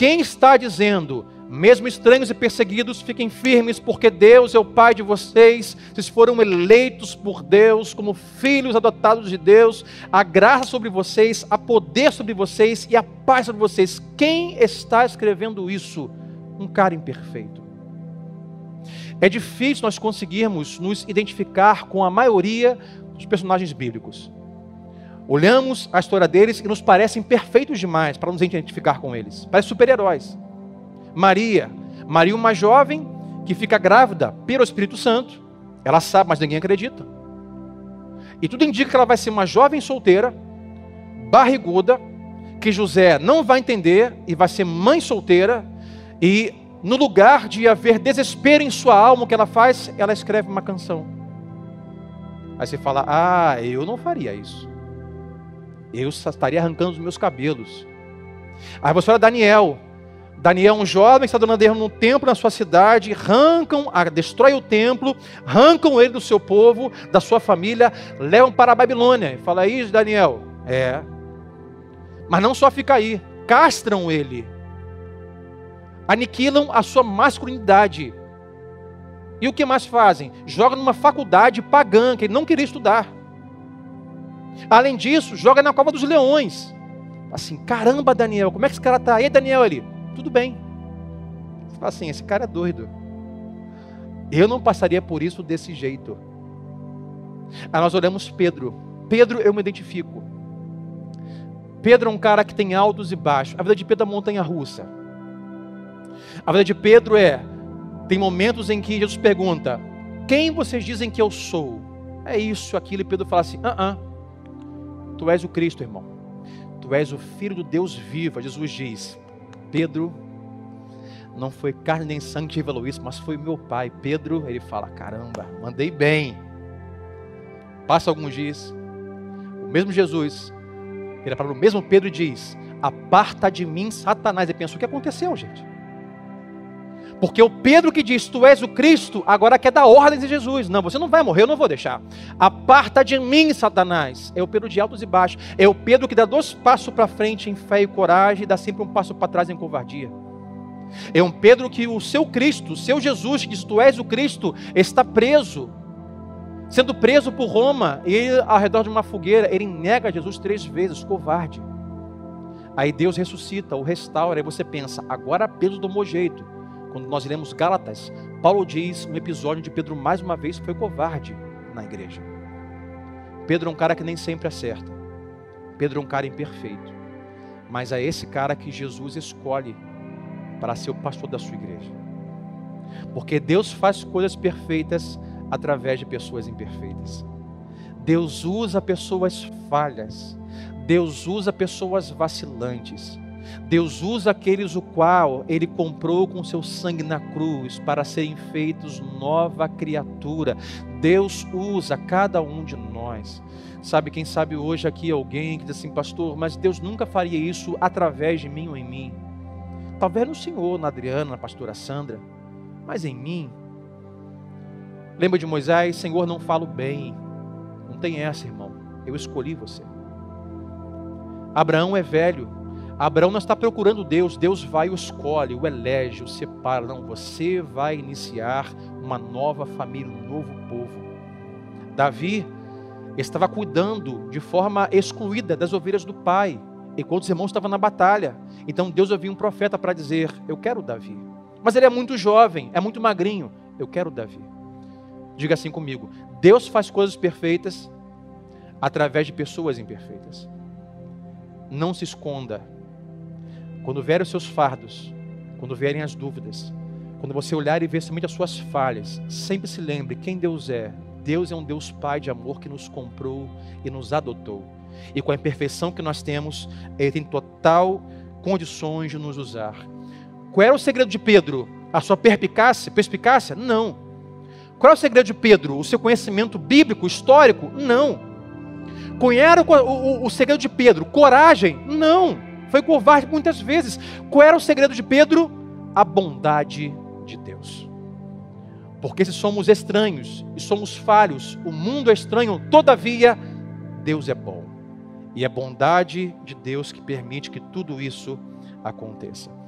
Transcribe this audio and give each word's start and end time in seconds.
Quem 0.00 0.18
está 0.18 0.56
dizendo, 0.56 1.26
mesmo 1.46 1.86
estranhos 1.86 2.30
e 2.30 2.34
perseguidos, 2.34 3.02
fiquem 3.02 3.28
firmes, 3.28 3.78
porque 3.78 4.08
Deus 4.08 4.54
é 4.54 4.58
o 4.58 4.64
Pai 4.64 4.94
de 4.94 5.02
vocês, 5.02 5.76
vocês 5.92 6.08
foram 6.08 6.40
eleitos 6.40 7.14
por 7.14 7.42
Deus 7.42 7.92
como 7.92 8.14
filhos 8.14 8.74
adotados 8.74 9.28
de 9.28 9.36
Deus, 9.36 9.84
a 10.10 10.22
graça 10.22 10.64
sobre 10.64 10.88
vocês, 10.88 11.44
a 11.50 11.58
poder 11.58 12.14
sobre 12.14 12.32
vocês 12.32 12.88
e 12.90 12.96
a 12.96 13.02
paz 13.02 13.44
sobre 13.44 13.60
vocês. 13.60 14.00
Quem 14.16 14.56
está 14.58 15.04
escrevendo 15.04 15.70
isso? 15.70 16.10
Um 16.58 16.66
cara 16.66 16.94
imperfeito. 16.94 17.62
É 19.20 19.28
difícil 19.28 19.82
nós 19.82 19.98
conseguirmos 19.98 20.78
nos 20.78 21.04
identificar 21.06 21.88
com 21.88 22.02
a 22.02 22.10
maioria 22.10 22.78
dos 23.12 23.26
personagens 23.26 23.74
bíblicos. 23.74 24.32
Olhamos 25.30 25.88
a 25.92 26.00
história 26.00 26.26
deles 26.26 26.58
e 26.58 26.66
nos 26.66 26.82
parecem 26.82 27.22
perfeitos 27.22 27.78
demais 27.78 28.16
para 28.16 28.32
nos 28.32 28.42
identificar 28.42 29.00
com 29.00 29.14
eles. 29.14 29.44
Parecem 29.44 29.68
super-heróis. 29.68 30.36
Maria, 31.14 31.70
Maria, 32.04 32.34
uma 32.34 32.52
jovem 32.52 33.06
que 33.46 33.54
fica 33.54 33.78
grávida 33.78 34.32
pelo 34.44 34.64
Espírito 34.64 34.96
Santo, 34.96 35.40
ela 35.84 36.00
sabe, 36.00 36.28
mas 36.28 36.40
ninguém 36.40 36.58
acredita. 36.58 37.06
E 38.42 38.48
tudo 38.48 38.64
indica 38.64 38.90
que 38.90 38.96
ela 38.96 39.04
vai 39.04 39.16
ser 39.16 39.30
uma 39.30 39.46
jovem 39.46 39.80
solteira, 39.80 40.34
barriguda, 41.30 42.00
que 42.60 42.72
José 42.72 43.16
não 43.16 43.44
vai 43.44 43.60
entender 43.60 44.12
e 44.26 44.34
vai 44.34 44.48
ser 44.48 44.64
mãe 44.64 45.00
solteira, 45.00 45.64
e 46.20 46.52
no 46.82 46.96
lugar 46.96 47.46
de 47.46 47.68
haver 47.68 48.00
desespero 48.00 48.64
em 48.64 48.70
sua 48.70 48.98
alma, 48.98 49.22
o 49.22 49.26
que 49.28 49.34
ela 49.34 49.46
faz? 49.46 49.94
Ela 49.96 50.12
escreve 50.12 50.48
uma 50.48 50.60
canção. 50.60 51.06
Aí 52.58 52.66
você 52.66 52.76
fala: 52.76 53.04
Ah, 53.06 53.62
eu 53.62 53.86
não 53.86 53.96
faria 53.96 54.34
isso 54.34 54.69
eu 55.92 56.08
estaria 56.08 56.60
arrancando 56.60 56.92
os 56.92 56.98
meus 56.98 57.18
cabelos. 57.18 57.86
Aí 58.82 58.92
você 58.92 59.10
olha 59.10 59.18
Daniel. 59.18 59.78
Daniel, 60.38 60.74
um 60.74 60.86
jovem, 60.86 61.26
está 61.26 61.36
dando 61.36 61.60
erro 61.60 61.74
num 61.74 61.90
templo 61.90 62.26
na 62.26 62.34
sua 62.34 62.50
cidade, 62.50 63.12
arrancam, 63.12 63.92
destrói 64.10 64.54
o 64.54 64.62
templo, 64.62 65.14
arrancam 65.44 66.00
ele 66.00 66.14
do 66.14 66.20
seu 66.20 66.40
povo, 66.40 66.90
da 67.12 67.20
sua 67.20 67.38
família, 67.38 67.92
levam 68.18 68.50
para 68.50 68.72
a 68.72 68.74
Babilônia. 68.74 69.38
Fala 69.44 69.62
aí, 69.62 69.84
Daniel. 69.84 70.42
É. 70.66 71.02
Mas 72.26 72.42
não 72.42 72.54
só 72.54 72.70
fica 72.70 72.94
aí, 72.94 73.20
castram 73.46 74.10
ele, 74.10 74.46
aniquilam 76.08 76.70
a 76.72 76.82
sua 76.82 77.02
masculinidade. 77.02 78.14
E 79.40 79.48
o 79.48 79.52
que 79.52 79.64
mais 79.64 79.84
fazem? 79.84 80.32
Jogam 80.46 80.78
numa 80.78 80.94
faculdade 80.94 81.60
pagã, 81.60 82.16
que 82.16 82.24
ele 82.24 82.34
não 82.34 82.44
queria 82.46 82.64
estudar. 82.64 83.19
Além 84.68 84.96
disso, 84.96 85.36
joga 85.36 85.62
na 85.62 85.72
cova 85.72 85.92
dos 85.92 86.02
leões. 86.02 86.74
Assim, 87.32 87.56
caramba, 87.58 88.14
Daniel, 88.14 88.50
como 88.50 88.64
é 88.64 88.68
que 88.68 88.74
esse 88.74 88.80
cara 88.80 88.96
está? 88.96 89.20
E 89.20 89.28
Daniel 89.28 89.62
ali? 89.62 89.84
Tudo 90.14 90.30
bem. 90.30 90.56
Você 91.68 91.76
fala 91.76 91.88
assim, 91.88 92.08
esse 92.08 92.24
cara 92.24 92.44
é 92.44 92.46
doido. 92.46 92.88
Eu 94.30 94.48
não 94.48 94.60
passaria 94.60 95.00
por 95.00 95.22
isso 95.22 95.42
desse 95.42 95.72
jeito. 95.74 96.18
Aí 97.72 97.80
nós 97.80 97.94
olhamos 97.94 98.30
Pedro. 98.30 98.74
Pedro, 99.08 99.40
eu 99.40 99.52
me 99.54 99.60
identifico. 99.60 100.22
Pedro 101.82 102.10
é 102.10 102.12
um 102.12 102.18
cara 102.18 102.44
que 102.44 102.54
tem 102.54 102.74
altos 102.74 103.10
e 103.10 103.16
baixos. 103.16 103.54
A 103.58 103.62
vida 103.62 103.74
de 103.74 103.84
Pedro 103.84 104.06
é 104.06 104.10
montanha 104.10 104.42
russa. 104.42 104.86
A 106.44 106.52
vida 106.52 106.64
de 106.64 106.74
Pedro 106.74 107.16
é: 107.16 107.40
tem 108.08 108.18
momentos 108.18 108.70
em 108.70 108.80
que 108.80 108.98
Jesus 108.98 109.16
pergunta: 109.16 109.80
Quem 110.28 110.50
vocês 110.50 110.84
dizem 110.84 111.10
que 111.10 111.20
eu 111.20 111.30
sou? 111.30 111.80
É 112.24 112.38
isso, 112.38 112.76
aquilo. 112.76 113.02
E 113.02 113.04
Pedro 113.04 113.26
fala 113.26 113.40
assim: 113.40 113.58
Ah, 113.62 113.96
uh, 113.98 114.04
-uh 114.06 114.09
Tu 115.20 115.28
és 115.28 115.44
o 115.44 115.48
Cristo, 115.50 115.82
irmão. 115.82 116.02
Tu 116.80 116.94
és 116.94 117.12
o 117.12 117.18
Filho 117.18 117.54
do 117.54 117.62
Deus 117.62 117.94
vivo. 117.94 118.40
Jesus 118.40 118.70
diz: 118.70 119.20
Pedro, 119.70 120.10
não 121.36 121.50
foi 121.50 121.74
carne 121.74 122.06
nem 122.06 122.20
sangue 122.20 122.48
que 122.48 122.56
revelou 122.56 122.86
isso, 122.86 123.02
mas 123.02 123.18
foi 123.18 123.36
meu 123.36 123.58
Pai. 123.58 123.90
Pedro, 123.90 124.48
ele 124.48 124.60
fala: 124.60 124.88
Caramba, 124.88 125.46
mandei 125.60 125.90
bem. 125.90 126.38
Passa 127.86 128.10
alguns 128.10 128.32
dias, 128.32 128.74
o 129.62 129.70
mesmo 129.70 129.92
Jesus, 129.92 130.54
ele 131.22 131.36
para 131.36 131.52
o 131.52 131.54
mesmo 131.54 131.82
Pedro 131.82 132.08
e 132.08 132.10
diz: 132.10 132.56
Aparta 132.80 133.50
de 133.50 133.66
mim, 133.66 133.90
Satanás. 133.90 134.48
E 134.48 134.54
pensa: 134.54 134.74
O 134.74 134.78
que 134.78 134.86
aconteceu, 134.86 135.36
gente? 135.36 135.62
Porque 137.20 137.42
o 137.42 137.50
Pedro 137.50 137.92
que 137.92 138.02
diz, 138.02 138.26
tu 138.28 138.46
és 138.46 138.62
o 138.62 138.68
Cristo, 138.68 139.22
agora 139.26 139.58
quer 139.58 139.70
dar 139.70 139.84
ordens 139.84 140.22
de 140.22 140.28
Jesus. 140.28 140.70
Não, 140.70 140.80
você 140.80 140.98
não 140.98 141.08
vai 141.08 141.22
morrer, 141.22 141.42
eu 141.42 141.46
não 141.46 141.56
vou 141.56 141.68
deixar. 141.68 142.00
Aparta 142.38 143.04
de 143.04 143.18
mim, 143.18 143.52
Satanás. 143.52 144.32
É 144.34 144.42
o 144.42 144.48
Pedro 144.48 144.70
de 144.70 144.80
altos 144.80 145.02
e 145.02 145.06
baixos. 145.06 145.42
É 145.58 145.68
o 145.68 145.74
Pedro 145.74 146.08
que 146.08 146.14
dá 146.14 146.24
dois 146.24 146.54
passos 146.54 146.92
para 146.94 147.06
frente 147.06 147.50
em 147.50 147.54
fé 147.54 147.82
e 147.82 147.86
coragem 147.86 148.44
e 148.44 148.46
dá 148.46 148.56
sempre 148.56 148.82
um 148.82 148.86
passo 148.86 149.14
para 149.14 149.28
trás 149.28 149.50
em 149.50 149.56
covardia. 149.56 150.10
É 151.12 151.22
um 151.22 151.30
Pedro 151.30 151.68
que 151.68 151.86
o 151.86 152.00
seu 152.00 152.24
Cristo, 152.24 152.72
o 152.72 152.76
seu 152.76 152.98
Jesus, 152.98 153.44
que 153.44 153.50
diz, 153.50 153.64
tu 153.64 153.82
és 153.82 153.98
o 153.98 154.04
Cristo, 154.04 154.54
está 154.74 155.04
preso. 155.04 155.68
Sendo 156.70 156.94
preso 156.94 157.30
por 157.30 157.48
Roma, 157.48 158.00
e 158.06 158.30
ao 158.46 158.58
redor 158.58 158.82
de 158.82 158.88
uma 158.88 159.02
fogueira, 159.02 159.54
ele 159.54 159.66
nega 159.66 160.10
Jesus 160.10 160.38
três 160.38 160.64
vezes, 160.64 161.04
covarde. 161.04 161.60
Aí 162.76 162.92
Deus 162.92 163.16
ressuscita, 163.16 163.76
o 163.76 163.82
restaura, 163.82 164.40
aí 164.40 164.44
você 164.44 164.64
pensa, 164.64 165.04
agora 165.08 165.46
Pedro 165.46 165.80
tomou 165.80 166.04
jeito 166.04 166.59
quando 166.92 167.08
nós 167.08 167.24
lemos 167.24 167.52
Gálatas, 167.52 168.12
Paulo 168.42 168.64
diz 168.64 169.06
um 169.06 169.14
episódio 169.14 169.62
de 169.62 169.70
Pedro 169.70 169.94
mais 169.94 170.20
uma 170.20 170.36
vez 170.36 170.58
foi 170.58 170.74
covarde 170.74 171.36
na 171.74 171.84
igreja. 171.84 172.20
Pedro 173.46 173.68
é 173.68 173.72
um 173.72 173.76
cara 173.76 173.94
que 173.94 174.04
nem 174.04 174.16
sempre 174.16 174.48
acerta. 174.48 174.90
Pedro 175.78 176.00
é 176.00 176.02
um 176.02 176.06
cara 176.06 176.26
imperfeito. 176.26 176.92
Mas 177.68 177.92
é 177.92 178.02
esse 178.02 178.26
cara 178.26 178.56
que 178.56 178.70
Jesus 178.70 179.16
escolhe 179.16 179.76
para 180.60 180.74
ser 180.74 180.90
o 180.90 180.94
pastor 180.94 181.28
da 181.28 181.38
sua 181.38 181.54
igreja. 181.54 181.90
Porque 183.14 183.40
Deus 183.40 183.72
faz 183.72 184.04
coisas 184.04 184.36
perfeitas 184.36 185.18
através 185.50 185.98
de 185.98 186.06
pessoas 186.06 186.46
imperfeitas. 186.46 187.24
Deus 188.04 188.44
usa 188.44 188.80
pessoas 188.80 189.44
falhas. 189.68 190.38
Deus 190.86 191.26
usa 191.26 191.52
pessoas 191.52 192.10
vacilantes. 192.10 193.18
Deus 193.68 194.02
usa 194.02 194.30
aqueles 194.30 194.76
o 194.76 194.82
qual 194.82 195.44
ele 195.48 195.66
comprou 195.66 196.26
com 196.26 196.44
seu 196.44 196.62
sangue 196.62 197.02
na 197.02 197.18
cruz 197.18 197.78
para 197.78 198.04
serem 198.04 198.36
feitos 198.36 199.00
nova 199.00 199.68
criatura. 199.68 200.56
Deus 201.00 201.46
usa 201.52 201.96
cada 201.96 202.42
um 202.42 202.64
de 202.64 202.76
nós. 202.76 203.42
Sabe, 203.82 204.10
quem 204.10 204.24
sabe 204.24 204.56
hoje 204.56 204.86
aqui 204.86 205.10
alguém 205.10 205.58
que 205.58 205.64
diz 205.64 205.78
assim, 205.78 205.90
pastor, 205.90 206.36
mas 206.36 206.56
Deus 206.56 206.80
nunca 206.80 207.06
faria 207.06 207.38
isso 207.38 207.76
através 207.80 208.40
de 208.40 208.48
mim 208.48 208.68
ou 208.68 208.76
em 208.76 208.84
mim. 208.84 209.14
Talvez 209.98 210.28
no 210.28 210.34
Senhor, 210.34 210.78
na 210.78 210.88
Adriana, 210.88 211.32
na 211.32 211.38
pastora 211.38 211.74
Sandra, 211.74 212.20
mas 212.86 213.04
em 213.04 213.14
mim. 213.14 213.50
Lembra 215.18 215.38
de 215.38 215.46
Moisés? 215.46 215.96
Senhor, 215.96 216.26
não 216.26 216.40
falo 216.40 216.66
bem. 216.66 217.14
Não 217.88 217.98
tem 217.98 218.20
essa, 218.20 218.46
irmão. 218.46 218.72
Eu 219.06 219.14
escolhi 219.14 219.54
você. 219.54 219.82
Abraão 221.54 221.96
é 221.96 222.02
velho, 222.02 222.48
Abraão 223.00 223.30
não 223.30 223.38
está 223.38 223.56
procurando 223.56 224.04
Deus, 224.04 224.36
Deus 224.36 224.62
vai 224.62 224.90
o 224.90 224.94
escolhe, 224.94 225.54
o 225.54 225.66
elege, 225.66 226.22
o 226.22 226.28
separa. 226.28 226.84
Não, 226.84 227.06
você 227.06 227.62
vai 227.62 227.96
iniciar 227.96 228.66
uma 229.02 229.16
nova 229.16 229.64
família, 229.64 230.12
um 230.12 230.28
novo 230.28 230.52
povo. 230.68 231.00
Davi 231.96 232.44
estava 233.16 233.48
cuidando 233.48 234.28
de 234.28 234.38
forma 234.38 234.86
excluída 234.92 235.56
das 235.56 235.72
ovelhas 235.72 236.04
do 236.04 236.12
pai, 236.12 236.60
enquanto 236.94 237.22
os 237.22 237.28
irmãos 237.30 237.46
estavam 237.46 237.70
na 237.70 237.78
batalha. 237.78 238.36
Então 238.68 238.90
Deus 238.90 239.10
ouviu 239.10 239.32
um 239.32 239.34
profeta 239.34 239.78
para 239.78 239.94
dizer: 239.94 240.30
Eu 240.46 240.58
quero 240.58 240.82
Davi. 240.82 241.18
Mas 241.62 241.76
ele 241.76 241.86
é 241.86 241.90
muito 241.90 242.18
jovem, 242.18 242.68
é 242.74 242.80
muito 242.80 243.00
magrinho. 243.00 243.50
Eu 243.78 243.88
quero 243.88 244.10
Davi. 244.10 244.44
Diga 245.38 245.54
assim 245.54 245.70
comigo: 245.70 246.10
Deus 246.38 246.68
faz 246.68 246.90
coisas 246.90 247.16
perfeitas 247.16 247.90
através 248.78 249.26
de 249.26 249.32
pessoas 249.32 249.78
imperfeitas. 249.78 250.46
Não 251.70 251.94
se 251.94 252.04
esconda 252.04 252.78
quando 253.84 254.02
vierem 254.02 254.22
os 254.22 254.30
seus 254.30 254.46
fardos, 254.46 255.12
quando 255.58 255.76
vierem 255.76 256.02
as 256.02 256.14
dúvidas, 256.14 256.72
quando 257.20 257.34
você 257.34 257.54
olhar 257.54 257.82
e 257.82 257.86
ver 257.86 258.02
somente 258.02 258.26
as 258.26 258.32
suas 258.32 258.58
falhas, 258.58 259.20
sempre 259.28 259.68
se 259.68 259.80
lembre 259.80 260.16
quem 260.16 260.38
Deus 260.38 260.70
é. 260.70 260.92
Deus 261.22 261.52
é 261.52 261.56
um 261.56 261.62
Deus 261.62 261.90
Pai 261.90 262.18
de 262.18 262.30
amor 262.30 262.60
que 262.60 262.68
nos 262.68 262.88
comprou 262.88 263.48
e 263.84 263.90
nos 263.90 264.12
adotou. 264.12 264.64
E 265.14 265.20
com 265.20 265.30
a 265.30 265.34
imperfeição 265.34 265.92
que 265.92 266.00
nós 266.00 266.22
temos, 266.22 266.68
Ele 266.98 267.12
tem 267.12 267.24
total 267.24 268.02
condições 268.42 269.10
de 269.10 269.18
nos 269.18 269.36
usar. 269.36 269.74
Qual 270.50 270.66
era 270.66 270.74
o 270.74 270.78
segredo 270.78 271.10
de 271.10 271.18
Pedro? 271.18 271.68
A 271.92 272.00
sua 272.00 272.16
perspicácia? 272.16 272.90
perspicácia? 272.90 273.54
Não. 273.54 273.96
Qual 274.78 274.90
é 274.90 274.94
o 274.94 274.96
segredo 274.96 275.26
de 275.26 275.34
Pedro? 275.34 275.76
O 275.76 275.84
seu 275.84 275.98
conhecimento 275.98 276.58
bíblico, 276.58 277.06
histórico? 277.06 277.70
Não. 277.70 278.18
Qual 279.18 279.30
era 279.30 279.60
o, 279.60 279.64
o, 279.64 280.24
o 280.24 280.30
segredo 280.30 280.58
de 280.58 280.68
Pedro? 280.70 281.04
Coragem? 281.04 281.78
Não. 281.86 282.49
Foi 282.70 282.82
covarde 282.82 283.26
muitas 283.26 283.60
vezes. 283.60 283.98
Qual 284.30 284.42
era 284.42 284.56
o 284.56 284.60
segredo 284.60 284.94
de 284.94 285.02
Pedro? 285.02 285.50
A 285.94 286.04
bondade 286.04 286.94
de 287.26 287.36
Deus. 287.36 287.88
Porque 289.00 289.24
se 289.24 289.32
somos 289.32 289.68
estranhos 289.68 290.44
e 290.56 290.60
somos 290.60 290.96
falhos, 290.96 291.58
o 291.64 291.72
mundo 291.72 292.10
é 292.10 292.14
estranho, 292.14 292.60
todavia, 292.70 293.36
Deus 294.04 294.28
é 294.28 294.34
bom. 294.34 294.64
E 295.34 295.44
é 295.44 295.48
bondade 295.48 296.34
de 296.44 296.54
Deus 296.54 296.92
que 296.92 297.00
permite 297.00 297.50
que 297.50 297.60
tudo 297.60 298.00
isso 298.00 298.38
aconteça. 298.84 299.59